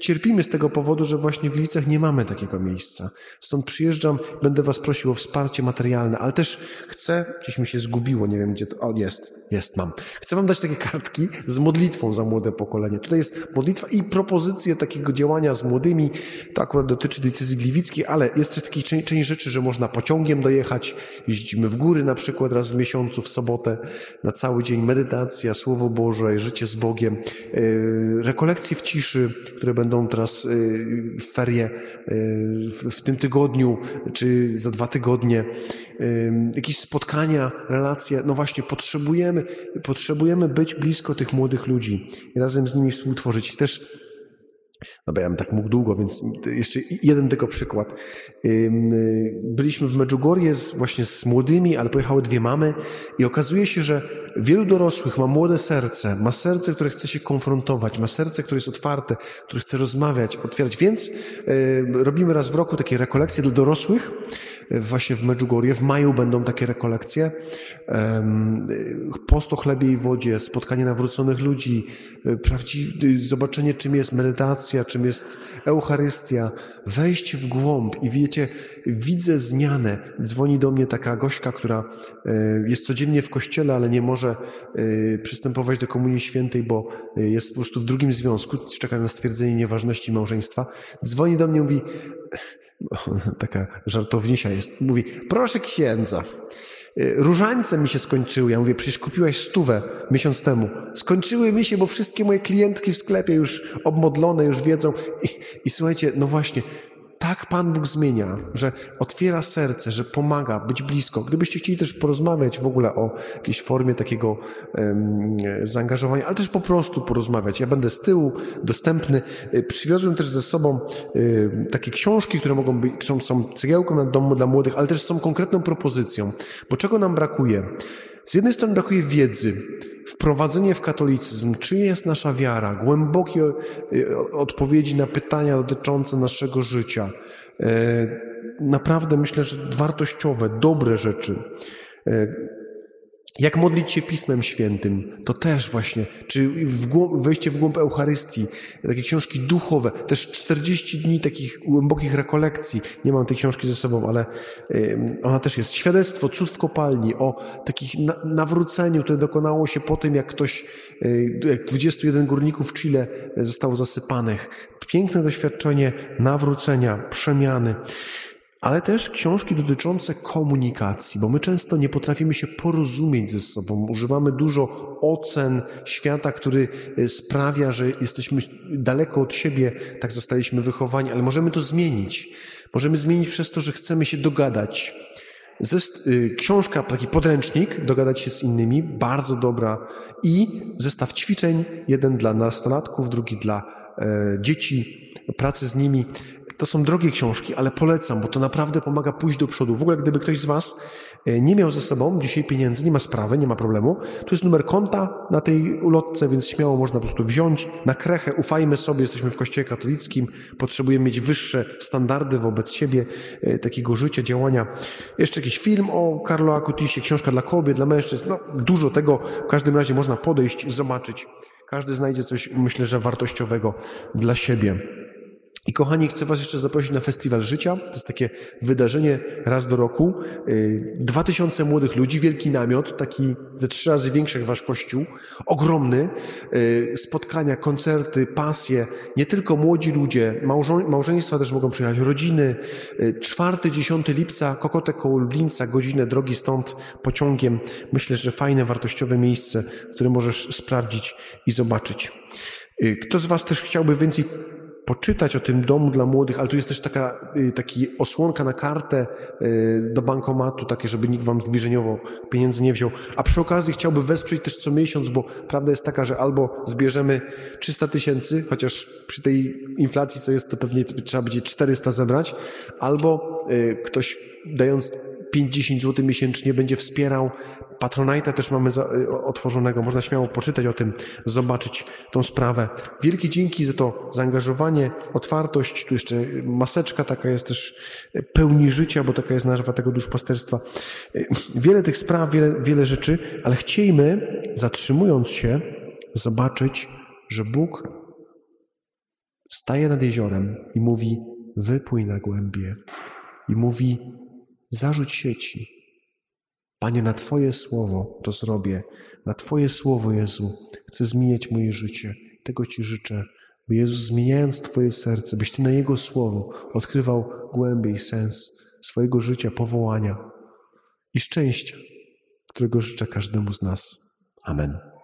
cierpimy 0.00 0.42
z 0.42 0.48
tego 0.48 0.70
powodu, 0.70 1.04
że 1.04 1.16
właśnie 1.16 1.50
w 1.50 1.52
Gliwicach 1.52 1.86
nie 1.86 2.00
mamy 2.00 2.24
takiego 2.24 2.60
miejsca. 2.60 3.10
Stąd 3.40 3.66
przyjeżdżam, 3.66 4.18
będę 4.42 4.62
was 4.62 4.78
prosił 4.78 5.10
o 5.10 5.14
wsparcie 5.14 5.62
materialne, 5.62 6.18
ale 6.18 6.32
też 6.32 6.60
chcę, 6.88 7.34
gdzieś 7.42 7.58
mi 7.58 7.66
się 7.66 7.80
zgubiło, 7.80 8.26
nie 8.26 8.38
wiem 8.38 8.52
gdzie 8.52 8.66
to, 8.66 8.78
o 8.78 8.92
jest, 8.96 9.34
jest, 9.50 9.76
mam. 9.76 9.92
Chcę 10.20 10.36
wam 10.36 10.46
dać 10.46 10.60
takie 10.60 10.76
kartki 10.76 11.28
z 11.46 11.58
modlitwą 11.58 12.12
za 12.12 12.24
młode 12.24 12.52
pokolenie. 12.52 12.98
Tutaj 12.98 13.18
jest 13.18 13.56
modlitwa 13.56 13.86
i 13.88 14.02
propozycje 14.02 14.76
takiego 14.76 15.12
działania 15.12 15.54
z 15.54 15.64
młodymi. 15.64 16.10
To 16.54 16.62
akurat 16.62 16.86
dotyczy 16.86 17.22
decyzji 17.22 17.56
gliwickiej, 17.56 18.06
ale 18.06 18.30
jest 18.36 18.54
też 18.54 18.64
taki 18.64 18.82
część, 18.82 19.06
część 19.06 19.28
rzeczy, 19.28 19.50
że 19.50 19.60
można 19.60 19.88
pociągiem 19.88 20.40
dojechać, 20.40 20.96
jeździmy 21.28 21.68
w 21.68 21.76
góry 21.76 22.04
na 22.04 22.14
przykład 22.14 22.52
raz 22.52 22.72
w 22.72 22.74
miesiącu, 22.74 23.22
w 23.22 23.28
sobotę, 23.28 23.76
na 24.24 24.32
cały 24.32 24.62
dzień 24.62 24.82
medytacja, 24.82 25.54
Słowo 25.54 25.90
Boże, 25.90 26.38
życie 26.38 26.66
z 26.66 26.74
Bogiem, 26.74 27.16
yy, 27.54 28.22
rekolekcje 28.22 28.76
w 28.76 28.82
ciszy, 28.82 29.34
które 29.56 29.74
będą 29.74 29.85
teraz 30.08 30.44
yy, 30.44 31.12
w 31.20 31.32
ferie 31.32 31.70
yy, 32.06 32.90
w, 32.90 33.02
tym 33.02 33.16
tygodniu, 33.16 33.78
czy 34.12 34.58
za 34.58 34.70
dwa 34.70 34.86
tygodnie, 34.86 35.44
jakieś 36.54 36.78
spotkania, 36.78 37.52
relacje. 37.68 38.22
No 38.24 38.34
właśnie, 38.34 38.62
potrzebujemy, 38.62 39.44
potrzebujemy 39.82 40.48
być 40.48 40.74
blisko 40.74 41.14
tych 41.14 41.32
młodych 41.32 41.66
ludzi 41.66 42.10
i 42.34 42.40
razem 42.40 42.68
z 42.68 42.74
nimi 42.74 42.90
współtworzyć. 42.90 43.56
Też 43.56 43.98
no 45.06 45.12
bo 45.12 45.20
ja 45.20 45.28
bym 45.28 45.36
tak 45.36 45.52
mógł 45.52 45.68
długo, 45.68 45.96
więc 45.96 46.22
jeszcze 46.46 46.80
jeden 47.02 47.28
tylko 47.28 47.46
przykład. 47.46 47.94
Byliśmy 49.44 49.88
w 49.88 49.96
Medjugorje 49.96 50.54
z, 50.54 50.74
właśnie 50.74 51.04
z 51.04 51.26
młodymi, 51.26 51.76
ale 51.76 51.90
pojechały 51.90 52.22
dwie 52.22 52.40
mamy 52.40 52.74
i 53.18 53.24
okazuje 53.24 53.66
się, 53.66 53.82
że 53.82 54.02
wielu 54.36 54.64
dorosłych 54.64 55.18
ma 55.18 55.26
młode 55.26 55.58
serce, 55.58 56.16
ma 56.16 56.32
serce, 56.32 56.74
które 56.74 56.90
chce 56.90 57.08
się 57.08 57.20
konfrontować, 57.20 57.98
ma 57.98 58.06
serce, 58.06 58.42
które 58.42 58.56
jest 58.56 58.68
otwarte, 58.68 59.16
które 59.48 59.60
chce 59.60 59.76
rozmawiać, 59.76 60.36
otwierać. 60.36 60.76
Więc 60.76 61.10
robimy 61.92 62.34
raz 62.34 62.48
w 62.48 62.54
roku 62.54 62.76
takie 62.76 62.98
rekolekcje 62.98 63.42
dla 63.42 63.52
dorosłych, 63.52 64.10
właśnie 64.70 65.16
w 65.16 65.24
Medjugorje. 65.24 65.74
W 65.74 65.82
maju 65.82 66.14
będą 66.14 66.44
takie 66.44 66.66
rekolekcje. 66.66 67.30
Post 69.26 69.52
o 69.52 69.56
chlebie 69.56 69.92
i 69.92 69.96
wodzie, 69.96 70.40
spotkanie 70.40 70.84
nawróconych 70.84 71.40
ludzi, 71.40 71.86
e, 72.26 72.36
zobaczenie 73.16 73.74
czym 73.74 73.94
jest 73.94 74.12
medytacja, 74.12 74.84
czym 74.84 75.04
jest 75.04 75.38
Eucharystia, 75.64 76.50
wejście 76.86 77.38
w 77.38 77.46
głąb 77.46 78.02
i 78.02 78.10
wiecie, 78.10 78.48
widzę 78.86 79.38
zmianę. 79.38 79.98
Dzwoni 80.22 80.58
do 80.58 80.70
mnie 80.70 80.86
taka 80.86 81.16
gośka, 81.16 81.52
która 81.52 81.84
e, 82.24 82.34
jest 82.68 82.86
codziennie 82.86 83.22
w 83.22 83.30
kościele, 83.30 83.74
ale 83.74 83.88
nie 83.88 84.02
może 84.02 84.36
e, 84.74 85.18
przystępować 85.18 85.78
do 85.78 85.86
Komunii 85.86 86.20
Świętej, 86.20 86.62
bo 86.62 86.88
jest 87.16 87.48
po 87.48 87.54
prostu 87.54 87.80
w 87.80 87.84
drugim 87.84 88.12
związku, 88.12 88.56
czeka 88.80 88.98
na 88.98 89.08
stwierdzenie 89.08 89.54
nieważności 89.54 90.12
małżeństwa. 90.12 90.66
Dzwoni 91.04 91.36
do 91.36 91.48
mnie 91.48 91.58
i 91.58 91.62
mówi, 91.62 91.82
taka 93.38 93.66
żartownisia 93.86 94.50
jest, 94.50 94.80
mówi, 94.80 95.04
proszę 95.04 95.60
księdza, 95.60 96.24
y, 97.00 97.14
różańce 97.16 97.78
mi 97.78 97.88
się 97.88 97.98
skończyły. 97.98 98.50
Ja 98.50 98.60
mówię, 98.60 98.74
przecież 98.74 98.98
kupiłaś 98.98 99.36
stówę 99.36 99.82
miesiąc 100.10 100.40
temu. 100.42 100.68
Skończyły 100.94 101.52
mi 101.52 101.64
się, 101.64 101.78
bo 101.78 101.86
wszystkie 101.86 102.24
moje 102.24 102.38
klientki 102.38 102.92
w 102.92 102.96
sklepie 102.96 103.34
już 103.34 103.78
obmodlone, 103.84 104.44
już 104.44 104.62
wiedzą. 104.62 104.92
I, 105.22 105.28
i 105.64 105.70
słuchajcie, 105.70 106.12
no 106.16 106.26
właśnie, 106.26 106.62
tak 107.18 107.46
Pan 107.46 107.72
Bóg 107.72 107.86
zmienia, 107.86 108.38
że 108.54 108.72
otwiera 108.98 109.42
serce, 109.42 109.92
że 109.92 110.04
pomaga 110.04 110.60
być 110.60 110.82
blisko. 110.82 111.20
Gdybyście 111.20 111.58
chcieli 111.58 111.78
też 111.78 111.94
porozmawiać 111.94 112.58
w 112.58 112.66
ogóle 112.66 112.94
o 112.94 113.14
jakiejś 113.34 113.62
formie 113.62 113.94
takiego 113.94 114.36
um, 114.74 115.36
zaangażowania, 115.62 116.26
ale 116.26 116.34
też 116.34 116.48
po 116.48 116.60
prostu 116.60 117.00
porozmawiać. 117.00 117.60
Ja 117.60 117.66
będę 117.66 117.90
z 117.90 118.00
tyłu 118.00 118.32
dostępny. 118.62 119.22
Y, 119.54 119.62
przywiozłem 119.62 120.14
też 120.14 120.28
ze 120.28 120.42
sobą 120.42 120.80
y, 121.16 121.66
takie 121.72 121.90
książki, 121.90 122.40
które 122.40 122.54
mogą 122.54 122.80
być, 122.80 122.92
które 122.98 123.20
są 123.20 123.44
cegiełką 123.44 123.94
na 123.94 124.04
domu 124.04 124.34
dla 124.34 124.46
młodych, 124.46 124.74
ale 124.76 124.86
też 124.86 125.02
są 125.02 125.20
konkretną 125.20 125.62
propozycją. 125.62 126.32
Bo 126.70 126.76
czego 126.76 126.98
nam 126.98 127.14
brakuje? 127.14 127.62
Z 128.26 128.34
jednej 128.34 128.52
strony 128.52 128.74
brakuje 128.74 129.02
wiedzy, 129.02 129.52
wprowadzenie 130.06 130.74
w 130.74 130.80
katolicyzm, 130.80 131.54
czy 131.54 131.76
jest 131.76 132.06
nasza 132.06 132.32
wiara, 132.32 132.74
głębokie 132.74 133.42
e, 133.42 133.52
odpowiedzi 134.32 134.96
na 134.96 135.06
pytania 135.06 135.56
dotyczące 135.56 136.16
naszego 136.16 136.62
życia. 136.62 137.10
E, 137.60 137.66
naprawdę 138.60 139.16
myślę, 139.16 139.44
że 139.44 139.56
wartościowe, 139.76 140.58
dobre 140.60 140.96
rzeczy. 140.96 141.34
E, 143.40 143.42
jak 143.42 143.56
modlić 143.56 143.92
się 143.92 144.02
Pismem 144.02 144.42
Świętym, 144.42 145.18
to 145.26 145.34
też 145.34 145.70
właśnie, 145.70 146.06
czy 146.26 146.48
w 146.48 146.86
głąb, 146.86 147.22
wejście 147.22 147.50
w 147.50 147.58
głąb 147.58 147.76
Eucharystii, 147.76 148.46
takie 148.88 149.02
książki 149.02 149.40
duchowe, 149.40 149.90
też 149.90 150.30
40 150.30 150.98
dni 150.98 151.20
takich 151.20 151.58
głębokich 151.66 152.14
rekolekcji. 152.14 152.80
Nie 153.04 153.12
mam 153.12 153.26
tej 153.26 153.36
książki 153.36 153.68
ze 153.68 153.74
sobą, 153.74 154.08
ale 154.08 154.26
ona 155.22 155.40
też 155.40 155.58
jest. 155.58 155.72
Świadectwo, 155.72 156.28
cud 156.28 156.50
w 156.50 156.58
kopalni, 156.58 157.14
o 157.14 157.42
takich 157.64 157.90
nawróceniu, 158.24 159.02
które 159.02 159.18
dokonało 159.18 159.66
się 159.66 159.80
po 159.80 159.96
tym, 159.96 160.14
jak 160.14 160.26
ktoś, 160.26 160.64
y, 161.02 161.40
jak 161.50 161.64
21 161.64 162.26
górników 162.26 162.70
w 162.70 162.74
Chile 162.74 163.06
zostało 163.36 163.76
zasypanych. 163.76 164.48
Piękne 164.86 165.22
doświadczenie 165.22 165.92
nawrócenia, 166.18 166.96
przemiany 167.10 167.74
ale 168.60 168.82
też 168.82 169.10
książki 169.10 169.54
dotyczące 169.54 170.14
komunikacji, 170.14 171.20
bo 171.20 171.28
my 171.28 171.40
często 171.40 171.76
nie 171.76 171.88
potrafimy 171.88 172.34
się 172.34 172.46
porozumieć 172.46 173.30
ze 173.30 173.40
sobą. 173.40 173.86
Używamy 173.90 174.32
dużo 174.32 174.96
ocen 175.00 175.62
świata, 175.84 176.32
który 176.32 176.68
e, 176.98 177.08
sprawia, 177.08 177.72
że 177.72 177.90
jesteśmy 178.00 178.40
daleko 178.70 179.20
od 179.20 179.34
siebie, 179.34 179.72
tak 180.00 180.12
zostaliśmy 180.12 180.62
wychowani, 180.62 181.10
ale 181.10 181.22
możemy 181.22 181.50
to 181.50 181.60
zmienić. 181.60 182.28
Możemy 182.74 182.96
zmienić 182.96 183.28
przez 183.28 183.50
to, 183.50 183.60
że 183.60 183.72
chcemy 183.72 184.04
się 184.04 184.16
dogadać. 184.16 184.94
Y, 186.06 186.34
książka, 186.38 186.82
taki 186.82 187.06
podręcznik, 187.06 187.84
dogadać 187.84 188.20
się 188.20 188.30
z 188.30 188.42
innymi, 188.42 188.82
bardzo 188.82 189.36
dobra 189.36 189.86
i 190.22 190.46
zestaw 190.78 191.12
ćwiczeń, 191.12 191.64
jeden 191.88 192.16
dla 192.16 192.34
nastolatków, 192.34 193.10
drugi 193.10 193.36
dla 193.36 193.62
e, 193.98 194.38
dzieci, 194.40 195.12
pracy 195.36 195.68
z 195.68 195.76
nimi. 195.76 196.04
To 196.56 196.66
są 196.66 196.82
drogie 196.82 197.10
książki, 197.10 197.54
ale 197.54 197.70
polecam, 197.70 198.20
bo 198.20 198.28
to 198.28 198.40
naprawdę 198.40 198.80
pomaga 198.80 199.12
pójść 199.12 199.38
do 199.38 199.46
przodu. 199.46 199.76
W 199.76 199.82
ogóle, 199.82 199.96
gdyby 199.96 200.18
ktoś 200.18 200.40
z 200.40 200.44
Was 200.44 200.80
e, 201.26 201.40
nie 201.40 201.56
miał 201.56 201.70
ze 201.70 201.80
sobą 201.80 202.18
dzisiaj 202.20 202.44
pieniędzy, 202.44 202.84
nie 202.84 202.90
ma 202.90 202.98
sprawy, 202.98 203.38
nie 203.38 203.46
ma 203.46 203.56
problemu, 203.56 203.96
to 204.20 204.28
jest 204.30 204.44
numer 204.44 204.64
konta 204.64 205.26
na 205.30 205.40
tej 205.40 205.80
ulotce, 205.80 206.28
więc 206.28 206.48
śmiało 206.48 206.76
można 206.76 207.00
po 207.00 207.06
prostu 207.06 207.24
wziąć 207.24 207.68
na 207.86 207.94
krechę. 207.94 208.34
Ufajmy 208.34 208.76
sobie, 208.76 209.00
jesteśmy 209.00 209.30
w 209.30 209.36
Kościele 209.36 209.64
katolickim, 209.68 210.26
potrzebujemy 210.58 211.04
mieć 211.04 211.20
wyższe 211.20 211.64
standardy 211.80 212.38
wobec 212.38 212.72
siebie, 212.72 213.06
e, 213.42 213.58
takiego 213.58 213.96
życia, 213.96 214.22
działania. 214.22 214.66
Jeszcze 215.18 215.40
jakiś 215.40 215.58
film 215.58 215.90
o 215.90 216.24
Carlo 216.28 216.54
Acutisie, 216.56 217.00
książka 217.00 217.30
dla 217.30 217.42
kobiet, 217.42 217.76
dla 217.76 217.86
mężczyzn, 217.86 218.28
no 218.28 218.38
dużo 218.54 218.90
tego. 218.90 219.20
W 219.44 219.50
każdym 219.50 219.76
razie 219.76 219.94
można 219.94 220.16
podejść, 220.16 220.74
zobaczyć. 220.74 221.26
Każdy 221.68 221.94
znajdzie 221.94 222.24
coś, 222.24 222.50
myślę, 222.56 222.86
że 222.86 222.98
wartościowego 222.98 223.74
dla 224.14 224.34
siebie. 224.34 225.05
I 225.66 225.72
kochani, 225.72 226.08
chcę 226.08 226.26
Was 226.26 226.38
jeszcze 226.38 226.58
zaprosić 226.58 226.90
na 226.90 227.00
Festiwal 227.00 227.42
Życia. 227.42 227.76
To 227.76 227.92
jest 227.92 228.06
takie 228.06 228.30
wydarzenie 228.62 229.18
raz 229.44 229.66
do 229.66 229.76
roku. 229.76 230.14
Y, 230.48 230.96
dwa 231.00 231.24
tysiące 231.24 231.64
młodych 231.64 231.96
ludzi, 231.96 232.20
wielki 232.20 232.50
namiot, 232.50 232.96
taki 232.96 233.34
ze 233.56 233.68
trzy 233.68 233.90
razy 233.90 234.10
większy 234.10 234.38
jak 234.38 234.46
Wasz 234.46 234.62
kościół, 234.62 235.04
ogromny. 235.46 236.08
Y, 236.54 236.94
spotkania, 236.96 237.56
koncerty, 237.56 238.26
pasje. 238.26 238.86
Nie 239.16 239.26
tylko 239.26 239.56
młodzi 239.56 239.92
ludzie, 239.92 240.40
małżeństwa 240.88 241.38
też 241.38 241.52
mogą 241.52 241.70
przyjechać, 241.70 241.98
rodziny. 241.98 242.56
Y, 243.00 243.18
czwarty, 243.20 243.70
dziesiąty 243.70 244.12
lipca, 244.12 244.54
Kokotek 244.54 244.96
koło 244.96 245.18
Lublińca, 245.18 245.66
godzinę 245.66 246.06
drogi 246.06 246.34
stąd 246.34 246.76
pociągiem. 247.02 247.60
Myślę, 247.92 248.16
że 248.16 248.30
fajne, 248.30 248.64
wartościowe 248.64 249.18
miejsce, 249.18 249.64
które 249.94 250.10
możesz 250.10 250.54
sprawdzić 250.56 251.14
i 251.46 251.52
zobaczyć. 251.52 252.12
Kto 253.02 253.18
z 253.18 253.26
Was 253.26 253.44
też 253.44 253.62
chciałby 253.62 253.96
więcej 253.96 254.24
poczytać 254.86 255.36
o 255.36 255.40
tym 255.40 255.62
domu 255.64 255.90
dla 255.90 256.06
młodych, 256.06 256.38
ale 256.38 256.48
tu 256.48 256.56
jest 256.56 256.68
też 256.68 256.80
taka 256.80 257.32
y, 257.36 257.52
taki 257.52 257.98
osłonka 257.98 258.44
na 258.44 258.52
kartę 258.52 259.06
y, 259.42 259.90
do 259.94 260.02
bankomatu, 260.02 260.64
takie, 260.64 260.88
żeby 260.88 261.08
nikt 261.08 261.24
wam 261.24 261.40
zbliżeniowo 261.40 261.98
pieniędzy 262.30 262.62
nie 262.62 262.72
wziął. 262.72 262.90
A 263.16 263.22
przy 263.22 263.40
okazji 263.40 263.74
chciałby 263.74 264.02
wesprzeć 264.02 264.42
też 264.42 264.56
co 264.56 264.70
miesiąc, 264.70 265.08
bo 265.08 265.24
prawda 265.48 265.70
jest 265.70 265.84
taka, 265.84 266.04
że 266.04 266.16
albo 266.16 266.62
zbierzemy 266.66 267.20
300 267.60 267.88
tysięcy, 267.88 268.44
chociaż 268.50 268.86
przy 269.06 269.22
tej 269.22 269.64
inflacji, 269.78 270.20
co 270.20 270.32
jest, 270.32 270.50
to 270.50 270.56
pewnie 270.56 270.84
trzeba 270.84 271.22
będzie 271.22 271.40
400 271.40 271.90
zebrać, 271.90 272.34
albo 272.80 273.38
y, 273.50 273.76
ktoś 273.84 274.18
dając 274.46 274.92
50 275.36 275.82
zł 275.82 276.04
miesięcznie 276.04 276.54
będzie 276.54 276.76
wspierał. 276.76 277.30
Patronite'a 277.82 278.32
też 278.32 278.50
mamy 278.50 278.70
y, 278.70 279.10
otworzonego. 279.10 279.82
Można 279.82 280.00
śmiało 280.00 280.28
poczytać 280.28 280.66
o 280.66 280.72
tym, 280.72 280.92
zobaczyć 281.24 281.84
tą 282.12 282.22
sprawę. 282.22 282.68
Wielkie 283.02 283.28
dzięki 283.28 283.64
za 283.64 283.72
to 283.72 284.10
zaangażowanie, 284.12 284.90
otwartość. 285.14 285.84
Tu 285.84 285.94
jeszcze 285.94 286.16
maseczka 286.44 287.04
taka 287.04 287.28
jest 287.28 287.46
też 287.46 287.74
y, 288.16 288.22
pełni 288.22 288.70
życia, 288.70 289.04
bo 289.04 289.12
taka 289.12 289.34
jest 289.34 289.46
nazwa 289.46 289.72
tego 289.72 289.92
duszpasterstwa. 289.92 290.60
Y, 291.16 291.26
wiele 291.54 291.82
tych 291.82 291.96
spraw, 291.96 292.30
wiele, 292.30 292.60
wiele 292.60 292.86
rzeczy, 292.86 293.18
ale 293.44 293.56
chciejmy 293.56 294.42
zatrzymując 294.54 295.28
się, 295.28 295.60
zobaczyć, 296.14 296.88
że 297.30 297.44
Bóg 297.44 297.88
staje 299.50 299.88
nad 299.88 300.02
jeziorem 300.02 300.56
i 300.74 300.80
mówi: 300.80 301.16
Wypłyj 301.56 302.04
na 302.04 302.18
głębie. 302.18 302.74
I 303.48 303.56
mówi: 303.56 303.98
Zarzuć 304.70 305.12
sieci. 305.12 305.68
Panie, 306.78 307.02
na 307.02 307.12
Twoje 307.12 307.52
słowo 307.52 308.20
to 308.24 308.32
zrobię. 308.32 308.82
Na 309.26 309.34
Twoje 309.34 309.68
słowo, 309.68 310.12
Jezu, 310.12 310.52
chcę 310.88 311.04
zmieniać 311.04 311.50
moje 311.50 311.72
życie. 311.72 312.14
Tego 312.44 312.66
Ci 312.66 312.82
życzę. 312.82 313.24
By 313.68 313.74
Jezus, 313.74 313.98
zmieniając 313.98 314.60
Twoje 314.60 314.90
serce, 314.90 315.36
byś 315.36 315.50
Ty 315.50 315.62
na 315.62 315.70
Jego 315.70 315.96
słowo 315.96 316.70
odkrywał 316.72 317.30
głębiej 317.52 317.98
sens 317.98 318.52
swojego 318.82 319.20
życia, 319.20 319.50
powołania 319.50 320.30
i 321.14 321.20
szczęścia, 321.20 321.76
którego 322.48 322.80
życzę 322.80 323.06
każdemu 323.06 323.52
z 323.52 323.62
nas. 323.62 323.98
Amen. 324.42 324.95